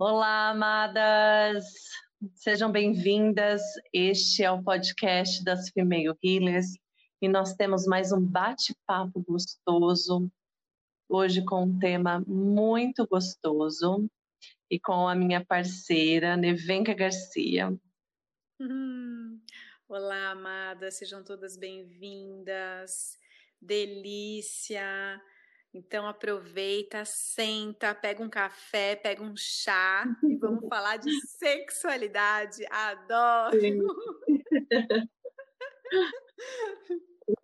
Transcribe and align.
Olá, 0.00 0.50
amadas! 0.50 1.64
Sejam 2.32 2.70
bem-vindas. 2.70 3.60
Este 3.92 4.44
é 4.44 4.50
o 4.50 4.62
podcast 4.62 5.42
das 5.42 5.70
Female 5.70 6.14
Healers 6.22 6.66
e 7.20 7.28
nós 7.28 7.54
temos 7.54 7.84
mais 7.84 8.12
um 8.12 8.24
bate-papo 8.24 9.20
gostoso, 9.26 10.30
hoje 11.08 11.44
com 11.44 11.64
um 11.64 11.78
tema 11.80 12.22
muito 12.28 13.08
gostoso 13.08 14.08
e 14.70 14.78
com 14.78 15.08
a 15.08 15.16
minha 15.16 15.44
parceira, 15.44 16.36
Nevenka 16.36 16.94
Garcia. 16.94 17.76
Hum. 18.60 19.40
Olá, 19.88 20.30
amadas, 20.30 20.94
sejam 20.94 21.24
todas 21.24 21.56
bem-vindas. 21.56 23.18
Delícia! 23.60 25.20
Então 25.72 26.06
aproveita, 26.06 27.04
senta, 27.04 27.94
pega 27.94 28.22
um 28.22 28.28
café, 28.28 28.96
pega 28.96 29.22
um 29.22 29.34
chá 29.36 30.04
e 30.22 30.36
vamos 30.36 30.66
falar 30.68 30.96
de 30.96 31.10
sexualidade. 31.26 32.64
Adoro! 32.70 33.86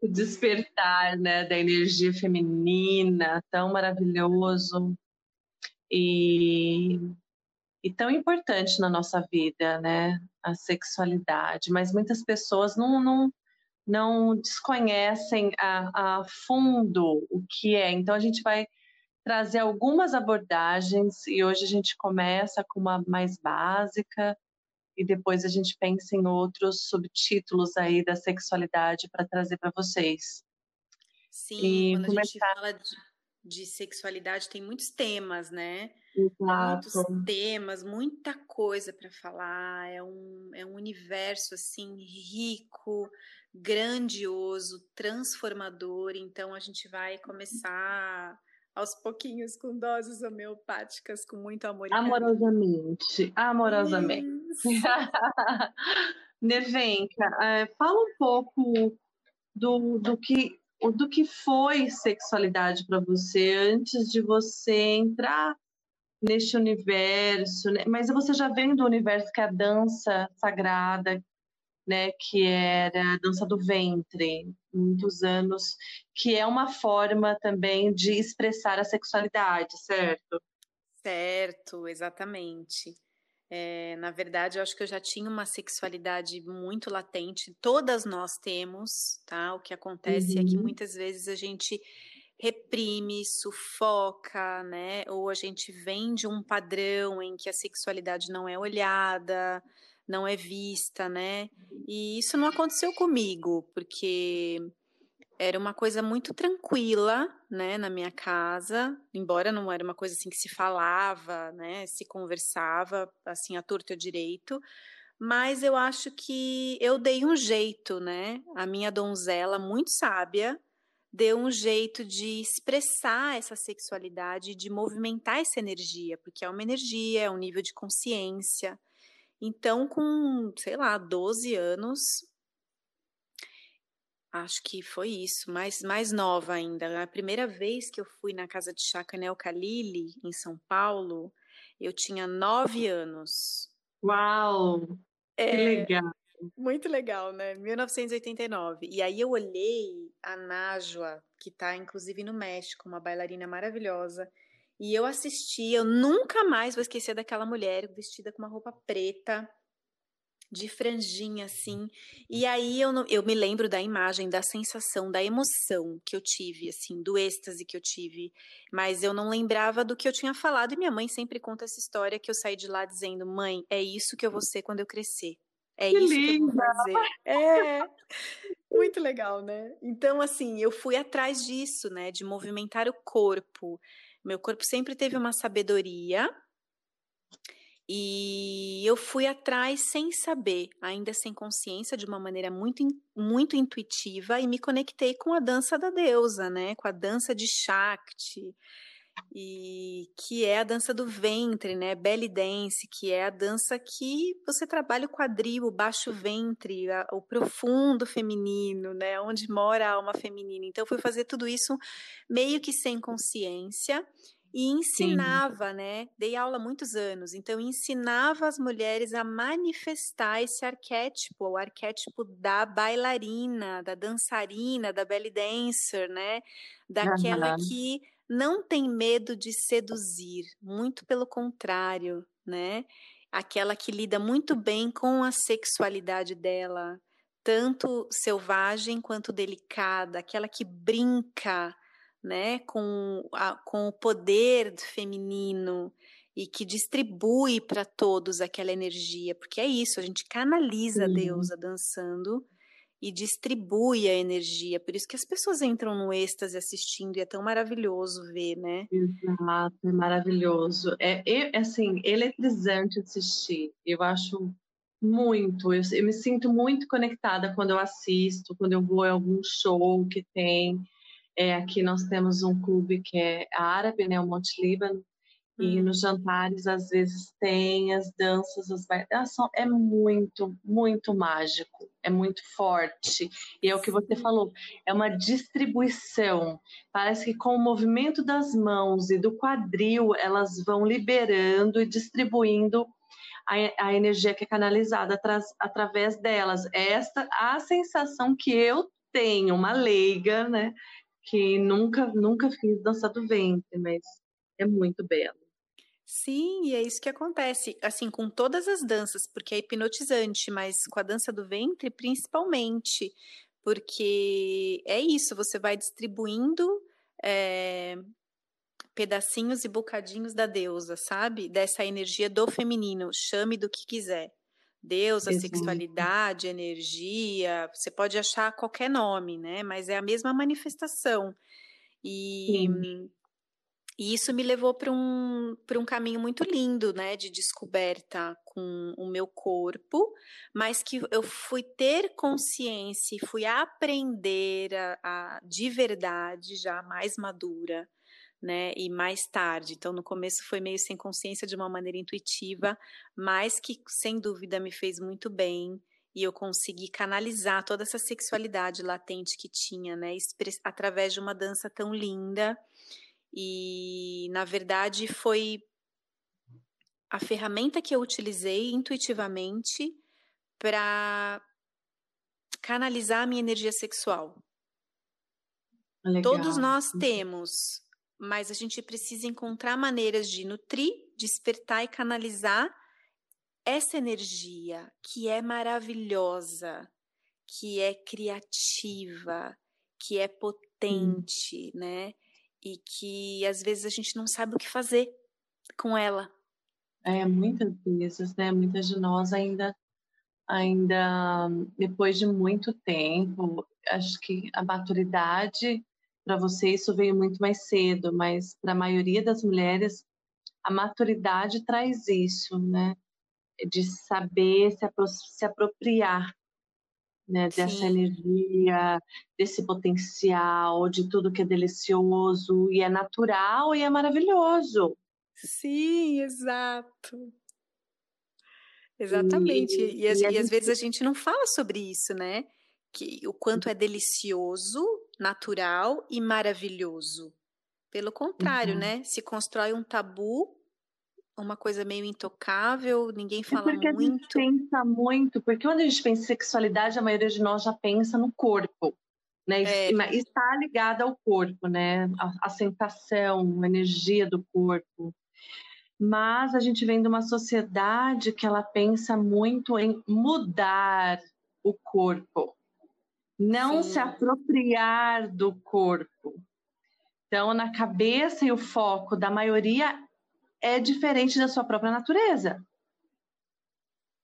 O 0.02 0.08
despertar, 0.08 1.18
né, 1.18 1.44
da 1.44 1.58
energia 1.58 2.14
feminina, 2.14 3.42
tão 3.50 3.70
maravilhoso 3.72 4.96
e, 5.90 6.98
e 7.82 7.92
tão 7.92 8.10
importante 8.10 8.80
na 8.80 8.88
nossa 8.88 9.20
vida, 9.30 9.80
né, 9.82 10.18
a 10.42 10.54
sexualidade. 10.54 11.70
Mas 11.70 11.92
muitas 11.92 12.24
pessoas 12.24 12.74
não, 12.74 13.02
não 13.02 13.30
não 13.86 14.36
desconhecem 14.36 15.50
a, 15.58 16.18
a 16.20 16.24
fundo 16.46 17.26
o 17.30 17.44
que 17.48 17.74
é. 17.74 17.90
Então, 17.90 18.14
a 18.14 18.18
gente 18.18 18.42
vai 18.42 18.66
trazer 19.24 19.58
algumas 19.58 20.12
abordagens 20.14 21.26
e 21.26 21.42
hoje 21.42 21.64
a 21.64 21.68
gente 21.68 21.96
começa 21.96 22.64
com 22.68 22.80
uma 22.80 23.02
mais 23.06 23.38
básica 23.38 24.36
e 24.96 25.04
depois 25.04 25.44
a 25.44 25.48
gente 25.48 25.76
pensa 25.80 26.14
em 26.14 26.26
outros 26.26 26.88
subtítulos 26.88 27.76
aí 27.76 28.04
da 28.04 28.14
sexualidade 28.14 29.08
para 29.10 29.26
trazer 29.26 29.56
para 29.56 29.72
vocês. 29.74 30.44
Sim, 31.30 31.56
e 31.56 31.96
quando 31.96 32.06
começar... 32.06 32.20
a 32.20 32.24
gente 32.24 32.38
fala 32.38 32.72
de, 32.72 32.96
de 33.44 33.66
sexualidade 33.66 34.48
tem 34.48 34.62
muitos 34.62 34.90
temas, 34.90 35.50
né? 35.50 35.90
Exato. 36.14 36.98
Muitos 36.98 37.24
temas, 37.24 37.82
muita 37.82 38.34
coisa 38.46 38.92
para 38.92 39.10
falar. 39.10 39.88
É 39.90 40.02
um, 40.02 40.50
é 40.54 40.64
um 40.64 40.74
universo 40.74 41.54
assim 41.54 41.96
rico, 41.96 43.10
grandioso, 43.54 44.84
transformador. 44.94 46.12
Então 46.16 46.52
a 46.54 46.58
gente 46.58 46.88
vai 46.88 47.18
começar 47.18 48.38
aos 48.74 48.94
pouquinhos 48.94 49.56
com 49.56 49.78
doses 49.78 50.22
homeopáticas, 50.22 51.24
com 51.24 51.36
muito 51.36 51.64
amor. 51.66 51.88
Amorosamente, 51.92 53.32
amorosamente. 53.36 54.26
Nevenka, 56.42 57.24
é, 57.40 57.66
fala 57.78 57.98
um 57.98 58.14
pouco 58.18 58.98
do, 59.54 59.98
do 59.98 60.16
que 60.16 60.58
do 60.96 61.08
que 61.08 61.24
foi 61.24 61.88
sexualidade 61.88 62.84
para 62.86 63.00
você 63.00 63.54
antes 63.72 64.10
de 64.10 64.20
você 64.20 64.74
entrar 64.74 65.56
neste 66.22 66.56
universo, 66.58 67.70
né? 67.70 67.84
mas 67.86 68.08
você 68.08 68.34
já 68.34 68.48
vem 68.48 68.74
do 68.74 68.84
universo 68.84 69.30
que 69.32 69.40
é 69.40 69.44
a 69.44 69.52
dança 69.52 70.28
sagrada, 70.36 71.22
né, 71.86 72.10
que 72.12 72.46
era 72.46 73.14
a 73.14 73.18
dança 73.18 73.46
do 73.46 73.58
ventre, 73.58 74.52
muitos 74.72 75.22
anos, 75.22 75.76
que 76.14 76.34
é 76.34 76.46
uma 76.46 76.68
forma 76.68 77.36
também 77.40 77.92
de 77.92 78.12
expressar 78.12 78.78
a 78.78 78.84
sexualidade, 78.84 79.76
certo? 79.78 80.40
Certo, 81.02 81.86
exatamente. 81.86 82.94
É, 83.50 83.94
na 83.96 84.10
verdade, 84.10 84.58
eu 84.58 84.62
acho 84.62 84.74
que 84.74 84.82
eu 84.82 84.86
já 84.86 84.98
tinha 84.98 85.28
uma 85.28 85.46
sexualidade 85.46 86.40
muito 86.40 86.90
latente. 86.90 87.54
Todas 87.60 88.04
nós 88.04 88.38
temos, 88.38 89.20
tá? 89.26 89.54
O 89.54 89.60
que 89.60 89.74
acontece 89.74 90.34
uhum. 90.34 90.42
é 90.42 90.44
que 90.44 90.56
uhum. 90.56 90.62
muitas 90.62 90.94
vezes 90.94 91.28
a 91.28 91.34
gente 91.34 91.80
reprime, 92.40 93.24
sufoca, 93.24 94.62
né? 94.64 95.04
Ou 95.08 95.28
a 95.28 95.34
gente 95.34 95.70
vem 95.70 96.14
de 96.14 96.26
um 96.26 96.42
padrão 96.42 97.22
em 97.22 97.36
que 97.36 97.48
a 97.48 97.52
sexualidade 97.52 98.32
não 98.32 98.48
é 98.48 98.58
olhada, 98.58 99.62
não 100.06 100.26
é 100.26 100.36
vista, 100.36 101.08
né? 101.08 101.48
E 101.88 102.18
isso 102.18 102.36
não 102.36 102.48
aconteceu 102.48 102.92
comigo, 102.94 103.62
porque 103.74 104.58
era 105.38 105.58
uma 105.58 105.74
coisa 105.74 106.02
muito 106.02 106.32
tranquila, 106.32 107.28
né, 107.50 107.76
na 107.76 107.90
minha 107.90 108.10
casa, 108.10 108.96
embora 109.12 109.50
não 109.50 109.70
era 109.70 109.82
uma 109.82 109.94
coisa 109.94 110.14
assim 110.14 110.30
que 110.30 110.36
se 110.36 110.48
falava, 110.48 111.50
né, 111.52 111.86
se 111.86 112.04
conversava 112.06 113.12
assim 113.26 113.56
a 113.56 113.62
torto 113.62 113.92
e 113.92 113.96
direito, 113.96 114.60
mas 115.18 115.62
eu 115.62 115.76
acho 115.76 116.10
que 116.10 116.78
eu 116.80 116.98
dei 116.98 117.24
um 117.24 117.36
jeito, 117.36 118.00
né? 118.00 118.42
A 118.56 118.66
minha 118.66 118.90
donzela 118.90 119.58
muito 119.58 119.90
sábia 119.90 120.60
deu 121.12 121.38
um 121.38 121.50
jeito 121.50 122.04
de 122.04 122.40
expressar 122.40 123.38
essa 123.38 123.54
sexualidade, 123.54 124.54
de 124.56 124.68
movimentar 124.68 125.38
essa 125.38 125.60
energia, 125.60 126.18
porque 126.18 126.44
é 126.44 126.50
uma 126.50 126.62
energia, 126.62 127.22
é 127.22 127.30
um 127.30 127.38
nível 127.38 127.62
de 127.62 127.72
consciência. 127.72 128.78
Então, 129.46 129.86
com, 129.86 130.50
sei 130.56 130.74
lá, 130.74 130.96
12 130.96 131.54
anos, 131.54 132.26
acho 134.32 134.62
que 134.64 134.80
foi 134.80 135.10
isso, 135.10 135.50
mais, 135.50 135.82
mais 135.82 136.10
nova 136.10 136.54
ainda. 136.54 137.02
A 137.02 137.06
primeira 137.06 137.46
vez 137.46 137.90
que 137.90 138.00
eu 138.00 138.06
fui 138.06 138.32
na 138.32 138.48
casa 138.48 138.72
de 138.72 138.80
Chacanel 138.80 139.36
Kalili, 139.36 140.14
em 140.24 140.32
São 140.32 140.58
Paulo, 140.66 141.30
eu 141.78 141.92
tinha 141.92 142.26
nove 142.26 142.86
anos. 142.86 143.68
Uau! 144.02 144.98
É, 145.36 145.50
que 145.50 145.56
legal! 145.56 146.10
Muito 146.56 146.88
legal, 146.88 147.30
né? 147.30 147.54
1989. 147.54 148.88
E 148.90 149.02
aí 149.02 149.20
eu 149.20 149.28
olhei 149.28 150.10
a 150.22 150.38
Najwa, 150.38 151.22
que 151.38 151.50
está 151.50 151.76
inclusive 151.76 152.24
no 152.24 152.32
México, 152.32 152.88
uma 152.88 152.98
bailarina 152.98 153.46
maravilhosa. 153.46 154.26
E 154.80 154.94
eu 154.94 155.04
assisti, 155.04 155.72
eu 155.72 155.84
nunca 155.84 156.44
mais 156.44 156.74
vou 156.74 156.82
esquecer 156.82 157.14
daquela 157.14 157.46
mulher 157.46 157.92
vestida 157.94 158.32
com 158.32 158.42
uma 158.42 158.48
roupa 158.48 158.72
preta, 158.86 159.48
de 160.54 160.68
franjinha 160.68 161.46
assim. 161.46 161.88
E 162.30 162.46
aí 162.46 162.80
eu, 162.80 162.92
eu 163.08 163.22
me 163.22 163.34
lembro 163.34 163.68
da 163.68 163.82
imagem, 163.82 164.30
da 164.30 164.42
sensação, 164.42 165.10
da 165.10 165.22
emoção 165.22 166.00
que 166.06 166.16
eu 166.16 166.20
tive, 166.20 166.68
assim, 166.68 167.02
do 167.02 167.18
êxtase 167.18 167.64
que 167.64 167.76
eu 167.76 167.80
tive. 167.80 168.32
Mas 168.72 169.02
eu 169.02 169.12
não 169.12 169.28
lembrava 169.28 169.84
do 169.84 169.96
que 169.96 170.08
eu 170.08 170.12
tinha 170.12 170.32
falado. 170.32 170.72
E 170.72 170.76
minha 170.76 170.90
mãe 170.90 171.08
sempre 171.08 171.40
conta 171.40 171.64
essa 171.64 171.78
história 171.78 172.18
que 172.18 172.30
eu 172.30 172.34
saí 172.34 172.56
de 172.56 172.68
lá 172.68 172.84
dizendo: 172.84 173.26
mãe, 173.26 173.64
é 173.68 173.82
isso 173.82 174.16
que 174.16 174.24
eu 174.24 174.30
vou 174.30 174.42
ser 174.42 174.62
quando 174.62 174.80
eu 174.80 174.86
crescer. 174.86 175.34
É 175.76 175.90
que 175.90 175.98
isso 175.98 176.14
linda. 176.14 176.30
que 176.30 176.36
eu 176.36 176.46
vou 176.46 176.54
fazer. 176.54 176.94
É 177.24 177.88
muito 178.70 179.00
legal, 179.00 179.42
né? 179.42 179.76
Então, 179.82 180.20
assim, 180.20 180.62
eu 180.62 180.70
fui 180.70 180.94
atrás 180.94 181.44
disso, 181.44 181.90
né? 181.90 182.12
De 182.12 182.24
movimentar 182.24 182.88
o 182.88 182.94
corpo. 183.04 183.80
Meu 184.24 184.38
corpo 184.38 184.64
sempre 184.64 184.94
teve 184.94 185.16
uma 185.16 185.32
sabedoria. 185.32 186.28
E 187.86 188.82
eu 188.86 188.96
fui 188.96 189.26
atrás 189.26 189.90
sem 189.90 190.10
saber, 190.10 190.70
ainda 190.80 191.12
sem 191.12 191.34
consciência, 191.34 191.98
de 191.98 192.06
uma 192.06 192.18
maneira 192.18 192.50
muito, 192.50 192.82
muito 193.14 193.56
intuitiva, 193.56 194.40
e 194.40 194.46
me 194.46 194.58
conectei 194.58 195.14
com 195.14 195.34
a 195.34 195.38
dança 195.40 195.78
da 195.78 195.90
deusa, 195.90 196.48
né? 196.48 196.74
Com 196.76 196.88
a 196.88 196.92
dança 196.92 197.34
de 197.34 197.46
Shakti 197.46 198.54
e 199.34 200.08
que 200.16 200.44
é 200.44 200.60
a 200.60 200.64
dança 200.64 200.94
do 200.94 201.06
ventre, 201.06 201.74
né? 201.74 201.94
Belly 201.94 202.28
dance, 202.28 202.86
que 202.88 203.10
é 203.12 203.26
a 203.26 203.30
dança 203.30 203.78
que 203.78 204.34
você 204.46 204.66
trabalha 204.66 205.06
o 205.06 205.08
quadril, 205.08 205.64
o 205.64 205.72
baixo 205.72 206.12
ventre, 206.12 206.88
a, 206.90 207.06
o 207.12 207.20
profundo 207.20 208.06
feminino, 208.06 208.94
né? 208.94 209.20
Onde 209.20 209.48
mora 209.50 209.88
a 209.88 209.92
alma 209.94 210.14
feminina. 210.14 210.66
Então, 210.66 210.82
eu 210.82 210.86
fui 210.86 210.98
fazer 210.98 211.24
tudo 211.24 211.48
isso 211.48 211.76
meio 212.30 212.60
que 212.60 212.72
sem 212.72 213.00
consciência 213.00 214.06
e 214.54 214.68
ensinava, 214.68 215.70
Sim. 215.70 215.76
né? 215.76 216.08
Dei 216.16 216.36
aula 216.36 216.58
há 216.58 216.60
muitos 216.60 216.94
anos, 216.94 217.34
então 217.34 217.58
ensinava 217.58 218.46
as 218.46 218.56
mulheres 218.56 219.12
a 219.12 219.24
manifestar 219.24 220.40
esse 220.40 220.64
arquétipo, 220.64 221.48
o 221.48 221.56
arquétipo 221.56 222.22
da 222.24 222.64
bailarina, 222.64 223.82
da 223.82 223.96
dançarina, 223.96 224.92
da 224.92 225.04
belly 225.04 225.30
dancer, 225.30 226.08
né? 226.08 226.40
Daquela 226.88 227.56
uhum. 227.56 227.68
que 227.68 228.00
não 228.28 228.62
tem 228.62 228.88
medo 228.88 229.36
de 229.36 229.52
seduzir, 229.52 230.44
muito 230.60 231.04
pelo 231.04 231.26
contrário, 231.26 232.24
né? 232.46 232.84
Aquela 233.30 233.74
que 233.74 233.90
lida 233.90 234.18
muito 234.18 234.54
bem 234.54 234.90
com 234.90 235.22
a 235.22 235.32
sexualidade 235.32 236.34
dela, 236.34 237.00
tanto 237.42 238.08
selvagem 238.10 239.00
quanto 239.00 239.32
delicada, 239.32 240.18
aquela 240.18 240.48
que 240.48 240.64
brinca, 240.64 241.74
né, 242.22 242.60
com, 242.60 243.28
a, 243.32 243.54
com 243.66 243.88
o 243.88 243.92
poder 243.92 244.74
feminino 244.80 245.92
e 246.34 246.46
que 246.46 246.64
distribui 246.64 247.60
para 247.60 247.84
todos 247.84 248.40
aquela 248.40 248.72
energia, 248.72 249.34
porque 249.34 249.60
é 249.60 249.66
isso, 249.66 250.00
a 250.00 250.02
gente 250.02 250.24
canaliza 250.24 251.04
a 251.04 251.08
deusa 251.08 251.56
dançando 251.56 252.44
e 253.04 253.12
distribui 253.12 254.08
a 254.08 254.14
energia. 254.14 254.80
Por 254.80 254.96
isso 254.96 255.06
que 255.06 255.14
as 255.14 255.26
pessoas 255.26 255.60
entram 255.60 255.94
no 255.94 256.10
êxtase 256.10 256.56
assistindo 256.56 257.18
e 257.18 257.20
é 257.20 257.26
tão 257.26 257.42
maravilhoso 257.42 258.22
ver, 258.32 258.56
né? 258.56 258.86
Exato, 258.90 259.76
é 259.84 259.92
maravilhoso. 259.92 260.96
É, 260.98 261.22
é 261.30 261.58
assim, 261.58 262.00
eletrizante 262.02 262.98
assistir. 262.98 263.72
Eu 263.84 264.02
acho 264.02 264.50
muito. 265.02 265.74
Eu, 265.74 265.82
eu, 265.92 266.02
me 266.06 266.14
sinto 266.14 266.50
muito 266.50 266.88
conectada 266.88 267.54
quando 267.54 267.72
eu 267.72 267.78
assisto, 267.78 268.56
quando 268.56 268.72
eu 268.72 268.80
vou 268.80 269.02
a 269.02 269.10
algum 269.10 269.38
show 269.44 270.06
que 270.06 270.24
tem. 270.32 270.82
É, 271.36 271.54
aqui 271.56 271.82
nós 271.82 272.04
temos 272.04 272.42
um 272.42 272.58
clube 272.58 273.02
que 273.04 273.18
é 273.18 273.46
árabe, 273.52 274.08
né, 274.08 274.18
o 274.18 274.26
Monte 274.26 274.62
Líbano, 274.62 275.04
e 275.58 275.80
hum. 275.80 275.84
nos 275.84 276.00
jantares, 276.00 276.66
às 276.66 276.88
vezes, 276.88 277.32
tem 277.38 277.94
as 277.94 278.10
danças, 278.18 278.70
as 278.70 278.86
bailações. 278.86 279.50
É 279.54 279.64
muito, 279.64 280.56
muito 280.64 281.14
mágico, 281.14 281.88
é 282.02 282.10
muito 282.10 282.42
forte. 282.56 283.30
E 283.62 283.70
é 283.70 283.74
o 283.74 283.80
que 283.80 283.90
você 283.90 284.16
falou, 284.16 284.52
é 284.86 284.92
uma 284.92 285.08
distribuição. 285.08 286.60
Parece 286.92 287.26
que 287.26 287.38
com 287.38 287.54
o 287.54 287.62
movimento 287.62 288.24
das 288.24 288.54
mãos 288.54 289.10
e 289.10 289.18
do 289.18 289.36
quadril, 289.36 290.14
elas 290.16 290.62
vão 290.64 290.84
liberando 290.84 291.80
e 291.80 291.86
distribuindo 291.86 292.86
a, 293.46 293.88
a 293.88 293.94
energia 293.94 294.34
que 294.34 294.44
é 294.44 294.46
canalizada 294.46 295.20
através 295.60 296.16
delas. 296.16 296.66
Esta 296.72 297.28
a 297.32 297.60
sensação 297.60 298.34
que 298.36 298.52
eu 298.52 298.90
tenho, 299.12 299.54
uma 299.54 299.72
leiga, 299.72 300.48
né? 300.48 300.74
Que 301.22 301.58
nunca, 301.58 302.06
nunca 302.12 302.50
fiz 302.50 302.82
dança 302.82 303.08
do 303.08 303.26
ventre, 303.26 303.78
mas 303.78 304.02
é 304.58 304.66
muito 304.66 305.06
belo. 305.06 305.43
Sim, 306.08 306.66
e 306.66 306.74
é 306.74 306.82
isso 306.82 307.00
que 307.00 307.08
acontece, 307.08 307.78
assim, 307.82 308.10
com 308.10 308.28
todas 308.28 308.68
as 308.68 308.82
danças, 308.84 309.26
porque 309.26 309.54
é 309.54 309.58
hipnotizante, 309.58 310.50
mas 310.50 310.86
com 310.86 311.00
a 311.00 311.02
dança 311.02 311.32
do 311.32 311.46
ventre, 311.48 311.90
principalmente, 311.90 313.10
porque 313.62 314.82
é 314.86 315.00
isso, 315.00 315.34
você 315.34 315.58
vai 315.58 315.76
distribuindo 315.78 316.68
é, 317.24 317.96
pedacinhos 318.94 319.64
e 319.64 319.68
bocadinhos 319.68 320.34
da 320.34 320.46
deusa, 320.46 320.96
sabe? 320.96 321.48
Dessa 321.48 321.84
energia 321.84 322.30
do 322.30 322.48
feminino, 322.48 323.10
chame 323.14 323.56
do 323.56 323.70
que 323.70 323.86
quiser. 323.86 324.32
Deus, 324.82 325.28
a 325.28 325.32
sexualidade, 325.32 326.48
energia, 326.48 327.70
você 327.74 327.90
pode 327.90 328.18
achar 328.18 328.52
qualquer 328.56 328.90
nome, 328.90 329.38
né? 329.38 329.62
Mas 329.62 329.88
é 329.88 329.96
a 329.98 330.02
mesma 330.02 330.34
manifestação. 330.34 331.34
E 332.04 332.68
Sim. 332.68 332.86
E 333.96 334.12
isso 334.12 334.32
me 334.32 334.42
levou 334.42 334.74
para 334.74 334.90
um, 334.90 335.56
um 335.76 335.84
caminho 335.84 336.18
muito 336.18 336.42
lindo, 336.42 336.92
né, 336.92 337.16
de 337.16 337.30
descoberta 337.30 338.36
com 338.44 338.92
o 338.98 339.06
meu 339.06 339.26
corpo, 339.26 340.12
mas 340.52 340.82
que 340.82 341.00
eu 341.12 341.22
fui 341.22 341.62
ter 341.62 342.12
consciência 342.16 343.16
e 343.16 343.26
fui 343.26 343.44
aprender 343.44 344.74
a, 344.74 344.98
a, 345.02 345.40
de 345.44 345.70
verdade, 345.70 346.56
já 346.56 346.82
mais 346.82 347.16
madura, 347.16 347.88
né, 348.42 348.72
e 348.76 348.90
mais 348.90 349.28
tarde. 349.28 349.74
Então, 349.74 349.92
no 349.92 350.02
começo 350.02 350.44
foi 350.48 350.60
meio 350.60 350.78
sem 350.78 350.96
consciência, 350.96 351.46
de 351.46 351.54
uma 351.54 351.68
maneira 351.68 351.96
intuitiva, 351.96 352.76
mas 353.16 353.60
que 353.60 353.80
sem 353.86 354.18
dúvida 354.18 354.58
me 354.58 354.72
fez 354.72 354.98
muito 354.98 355.30
bem 355.30 355.80
e 356.14 356.22
eu 356.22 356.32
consegui 356.32 356.88
canalizar 356.88 357.64
toda 357.64 357.82
essa 357.82 357.98
sexualidade 357.98 358.82
latente 358.82 359.36
que 359.36 359.48
tinha, 359.48 359.96
né, 359.96 360.16
através 360.64 361.12
de 361.12 361.20
uma 361.20 361.34
dança 361.34 361.70
tão 361.70 361.94
linda 361.94 362.58
e, 363.34 364.28
na 364.30 364.44
verdade, 364.44 365.08
foi 365.08 365.58
a 367.10 367.18
ferramenta 367.18 367.82
que 367.82 367.94
eu 367.94 368.00
utilizei 368.00 368.70
intuitivamente 368.72 369.92
para 370.58 371.42
canalizar 372.62 373.22
a 373.22 373.26
minha 373.26 373.40
energia 373.40 373.72
sexual. 373.72 374.40
Legal. 376.04 376.22
Todos 376.22 376.56
nós 376.56 376.92
temos, 376.92 377.82
mas 378.18 378.50
a 378.50 378.54
gente 378.54 378.80
precisa 378.80 379.26
encontrar 379.26 379.76
maneiras 379.76 380.30
de 380.30 380.44
nutrir, 380.44 380.92
despertar 381.16 381.82
e 381.82 381.88
canalizar 381.88 382.72
essa 383.64 383.96
energia 383.96 384.92
que 385.02 385.28
é 385.28 385.42
maravilhosa, 385.42 386.88
que 387.46 387.80
é 387.80 387.94
criativa, 387.94 389.56
que 389.98 390.18
é 390.18 390.28
potente, 390.28 391.72
hum. 391.74 391.78
né? 391.80 392.14
E 392.64 392.78
que 392.78 393.46
às 393.46 393.62
vezes 393.62 393.84
a 393.84 393.90
gente 393.90 394.16
não 394.16 394.26
sabe 394.26 394.54
o 394.54 394.58
que 394.58 394.68
fazer 394.68 395.08
com 395.78 395.96
ela. 395.96 396.30
É, 397.04 397.24
muitas 397.26 397.74
vezes, 397.84 398.34
né? 398.36 398.50
Muitas 398.50 398.88
de 398.88 398.98
nós 398.98 399.32
ainda, 399.32 399.76
ainda 400.48 401.48
depois 401.78 402.18
de 402.18 402.26
muito 402.26 402.72
tempo, 402.72 403.66
acho 403.88 404.18
que 404.20 404.50
a 404.54 404.64
maturidade 404.64 405.84
para 406.24 406.38
você 406.38 406.70
isso 406.70 406.96
veio 406.96 407.14
muito 407.14 407.38
mais 407.38 407.66
cedo, 407.66 408.10
mas 408.12 408.56
para 408.60 408.72
a 408.72 408.76
maioria 408.76 409.22
das 409.22 409.42
mulheres 409.42 410.06
a 410.62 410.72
maturidade 410.72 411.62
traz 411.64 412.08
isso, 412.08 412.58
né? 412.58 412.96
De 413.70 413.84
saber 413.84 414.70
se, 414.72 414.84
apro 414.84 415.06
se 415.06 415.44
apropriar 415.44 416.34
né, 417.28 417.48
dessa 417.48 417.86
energia, 417.86 419.00
desse 419.38 419.64
potencial, 419.64 420.88
de 420.88 421.08
tudo 421.08 421.32
que 421.32 421.42
é 421.42 421.44
delicioso 421.44 422.70
e 422.70 422.82
é 422.82 422.88
natural 422.88 423.74
e 423.74 423.82
é 423.82 423.90
maravilhoso. 423.90 424.96
Sim, 425.34 426.20
exato. 426.20 427.32
Exatamente. 428.98 429.74
E, 429.74 430.02
e, 430.02 430.06
e, 430.06 430.32
e 430.32 430.38
às 430.38 430.48
vezes 430.48 430.68
a 430.68 430.74
gente 430.74 431.02
não 431.02 431.14
fala 431.14 431.46
sobre 431.46 431.78
isso, 431.90 432.14
né? 432.14 432.44
Que 432.92 433.20
o 433.26 433.32
quanto 433.32 433.68
é 433.68 433.74
delicioso, 433.74 434.84
natural 435.18 436.06
e 436.10 436.20
maravilhoso. 436.20 437.34
Pelo 437.90 438.12
contrário, 438.12 438.74
uhum. 438.74 438.80
né? 438.80 439.02
Se 439.04 439.20
constrói 439.20 439.72
um 439.72 439.82
tabu 439.82 440.56
uma 441.36 441.56
coisa 441.56 441.84
meio 441.84 442.04
intocável, 442.04 443.10
ninguém 443.14 443.40
é 443.40 443.44
fala 443.44 443.70
é 443.70 443.74
porque 443.74 443.92
muito. 443.92 444.02
A 444.02 444.12
gente 444.12 444.28
pensa 444.32 444.84
muito, 444.84 445.42
porque 445.42 445.66
quando 445.66 445.80
a 445.80 445.84
gente 445.84 446.02
pensa 446.02 446.22
em 446.22 446.26
sexualidade, 446.26 446.98
a 446.98 447.02
maioria 447.02 447.28
de 447.28 447.42
nós 447.42 447.64
já 447.64 447.72
pensa 447.72 448.16
no 448.16 448.32
corpo, 448.32 448.96
né? 449.46 449.62
É. 449.62 449.90
Está 450.14 450.56
ligada 450.56 451.04
ao 451.04 451.16
corpo, 451.24 451.66
né? 451.66 452.04
A, 452.18 452.32
a 452.42 452.48
sensação, 452.48 453.62
a 453.62 453.66
energia 453.66 454.28
do 454.28 454.44
corpo. 454.52 455.14
Mas 455.98 456.54
a 456.54 456.60
gente 456.60 456.84
vem 456.84 457.00
de 457.00 457.08
uma 457.08 457.22
sociedade 457.22 458.32
que 458.32 458.46
ela 458.46 458.62
pensa 458.62 459.16
muito 459.16 459.78
em 459.78 460.02
mudar 460.08 461.20
o 461.62 461.74
corpo, 461.82 462.54
não 463.38 463.82
Sim. 463.82 463.92
se 463.92 463.98
apropriar 463.98 465.28
do 465.28 465.54
corpo. 465.54 466.34
Então, 467.26 467.54
na 467.54 467.72
cabeça 467.72 468.44
e 468.44 468.52
o 468.52 468.56
foco 468.56 469.16
da 469.16 469.30
maioria 469.30 469.98
é 470.64 470.80
diferente 470.80 471.38
da 471.38 471.46
sua 471.46 471.62
própria 471.62 471.92
natureza. 471.92 472.66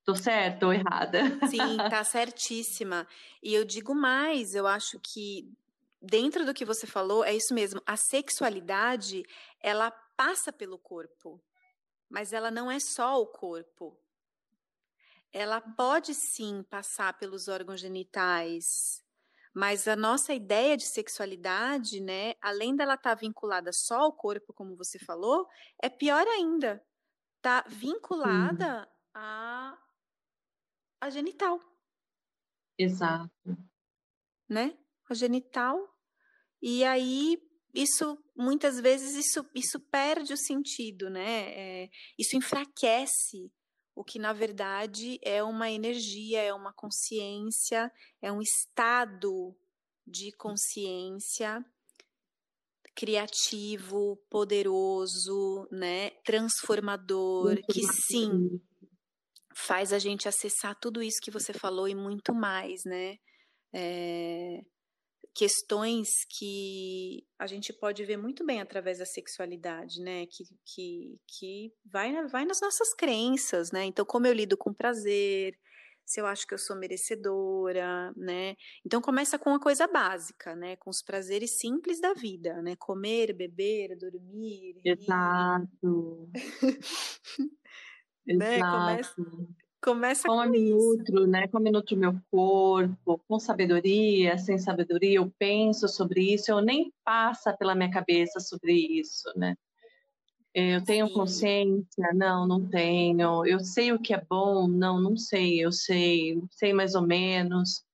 Tô 0.03 0.17
certa 0.17 0.65
ou 0.65 0.73
errada? 0.73 1.21
Sim, 1.47 1.77
tá 1.91 2.03
certíssima. 2.03 3.07
E 3.43 3.53
eu 3.53 3.63
digo 3.63 3.95
mais, 3.95 4.55
eu 4.55 4.67
acho 4.67 4.99
que 5.01 5.53
dentro 6.01 6.47
do 6.47 6.55
que 6.55 6.65
você 6.65 6.87
falou, 6.87 7.23
é 7.23 7.37
isso 7.37 7.53
mesmo. 7.53 7.83
A 7.85 7.95
sexualidade, 7.95 9.23
ela 9.61 9.91
passa 9.91 10.51
pelo 10.51 10.79
corpo, 10.79 11.39
mas 12.09 12.33
ela 12.33 12.51
não 12.51 12.71
é 12.71 12.81
só 12.81 13.21
o 13.21 13.27
corpo. 13.27 13.95
Ela 15.31 15.61
pode 15.61 16.15
sim 16.15 16.63
passar 16.71 17.19
pelos 17.19 17.49
órgãos 17.49 17.83
genitais, 17.83 19.05
mas 19.55 19.89
a 19.89 19.97
nossa 19.97 20.33
ideia 20.33 20.77
de 20.77 20.85
sexualidade, 20.85 22.01
né, 22.01 22.35
além 22.41 22.77
dela 22.77 22.95
estar 22.95 23.17
tá 23.17 23.21
vinculada 23.21 23.73
só 23.73 24.01
ao 24.01 24.13
corpo, 24.13 24.53
como 24.53 24.77
você 24.77 24.99
falou, 24.99 25.47
é 25.83 25.89
pior 25.89 26.27
ainda. 26.27 26.85
Tá 27.43 27.65
vinculada 27.69 28.89
a, 29.15 29.77
a 31.01 31.11
genital. 31.11 31.59
Exato. 32.79 33.31
Né? 34.49 34.79
A 35.09 35.15
genital. 35.15 35.79
E 36.63 36.85
aí 36.85 37.39
isso 37.75 38.19
muitas 38.37 38.81
vezes 38.81 39.15
isso, 39.15 39.49
isso 39.55 39.81
perde 39.81 40.33
o 40.33 40.37
sentido, 40.37 41.09
né? 41.09 41.53
É, 41.53 41.91
isso 42.19 42.37
enfraquece 42.37 43.51
o 44.01 44.05
que 44.05 44.19
na 44.19 44.33
verdade 44.33 45.19
é 45.23 45.43
uma 45.43 45.71
energia, 45.71 46.41
é 46.41 46.55
uma 46.55 46.73
consciência, 46.73 47.93
é 48.23 48.33
um 48.33 48.41
estado 48.41 49.55
de 50.07 50.33
consciência 50.33 51.63
criativo, 52.95 54.17
poderoso, 54.31 55.69
né, 55.71 56.13
transformador, 56.25 57.57
que 57.71 57.83
sim 57.83 58.59
faz 59.55 59.93
a 59.93 59.99
gente 59.99 60.27
acessar 60.27 60.75
tudo 60.81 61.03
isso 61.03 61.21
que 61.23 61.31
você 61.31 61.53
falou 61.53 61.87
e 61.87 61.95
muito 61.95 62.35
mais, 62.35 62.83
né? 62.87 63.19
É, 63.71 64.63
questões 65.35 66.25
que 66.29 67.25
a 67.39 67.47
gente 67.47 67.73
pode 67.73 68.05
ver 68.05 68.17
muito 68.17 68.45
bem 68.45 68.61
através 68.61 68.99
da 68.99 69.07
sexualidade, 69.07 70.01
né? 70.01 70.27
Que, 70.27 70.45
que, 70.65 71.21
que 71.27 71.73
vai, 71.85 72.27
vai 72.29 72.45
nas 72.45 72.61
nossas 72.61 72.95
crenças, 72.95 73.71
né? 73.73 73.85
Então, 73.85 74.05
como 74.05 74.27
eu 74.27 74.33
lido 74.33 74.57
com 74.57 74.75
prazer, 74.75 75.57
se 76.11 76.21
eu 76.21 76.27
acho 76.27 76.45
que 76.45 76.53
eu 76.53 76.59
sou 76.59 76.75
merecedora, 76.77 78.13
né? 78.17 78.57
Então 78.85 79.01
começa 79.01 79.39
com 79.39 79.51
uma 79.51 79.61
coisa 79.61 79.87
básica, 79.87 80.57
né? 80.57 80.75
Com 80.77 80.91
os 80.91 81.03
prazeres 81.03 81.59
simples 81.59 82.01
da 82.01 82.13
vida, 82.15 82.61
né? 82.63 82.75
Comer, 82.77 83.33
beber, 83.33 83.97
dormir. 83.97 84.81
Exato. 84.85 86.29
né? 88.27 88.59
Começa, 88.59 89.15
começa 89.83 90.27
como 90.27 90.43
com 90.43 90.55
eu 90.55 90.55
isso. 90.55 90.97
nutro, 90.97 91.27
né? 91.27 91.49
Como 91.49 91.67
eu 91.67 91.73
nutro 91.73 91.97
meu 91.97 92.15
corpo, 92.31 93.19
com 93.27 93.39
sabedoria, 93.39 94.39
sem 94.39 94.59
sabedoria, 94.59 95.17
eu 95.17 95.33
penso 95.39 95.89
sobre 95.89 96.35
isso, 96.35 96.51
eu 96.51 96.61
nem 96.61 96.93
passa 97.05 97.53
pela 97.53 97.75
minha 97.75 97.91
cabeça 97.91 98.41
sobre 98.41 98.73
isso, 98.73 99.31
né? 99.37 99.57
Eu 100.53 100.83
tenho 100.85 101.07
Sim. 101.07 101.15
consciência? 101.15 102.13
Não, 102.13 102.47
não 102.47 102.69
tenho. 102.69 103.47
Eu 103.47 103.61
sei 103.61 103.93
o 103.93 104.01
que 104.01 104.13
é 104.13 104.21
bom? 104.29 104.67
Não, 104.67 105.01
não 105.01 105.17
sei. 105.17 105.65
Eu 105.65 105.71
sei, 105.71 106.43
sei 106.51 106.73
mais 106.73 106.95
ou 106.97 107.03
menos. 107.03 107.85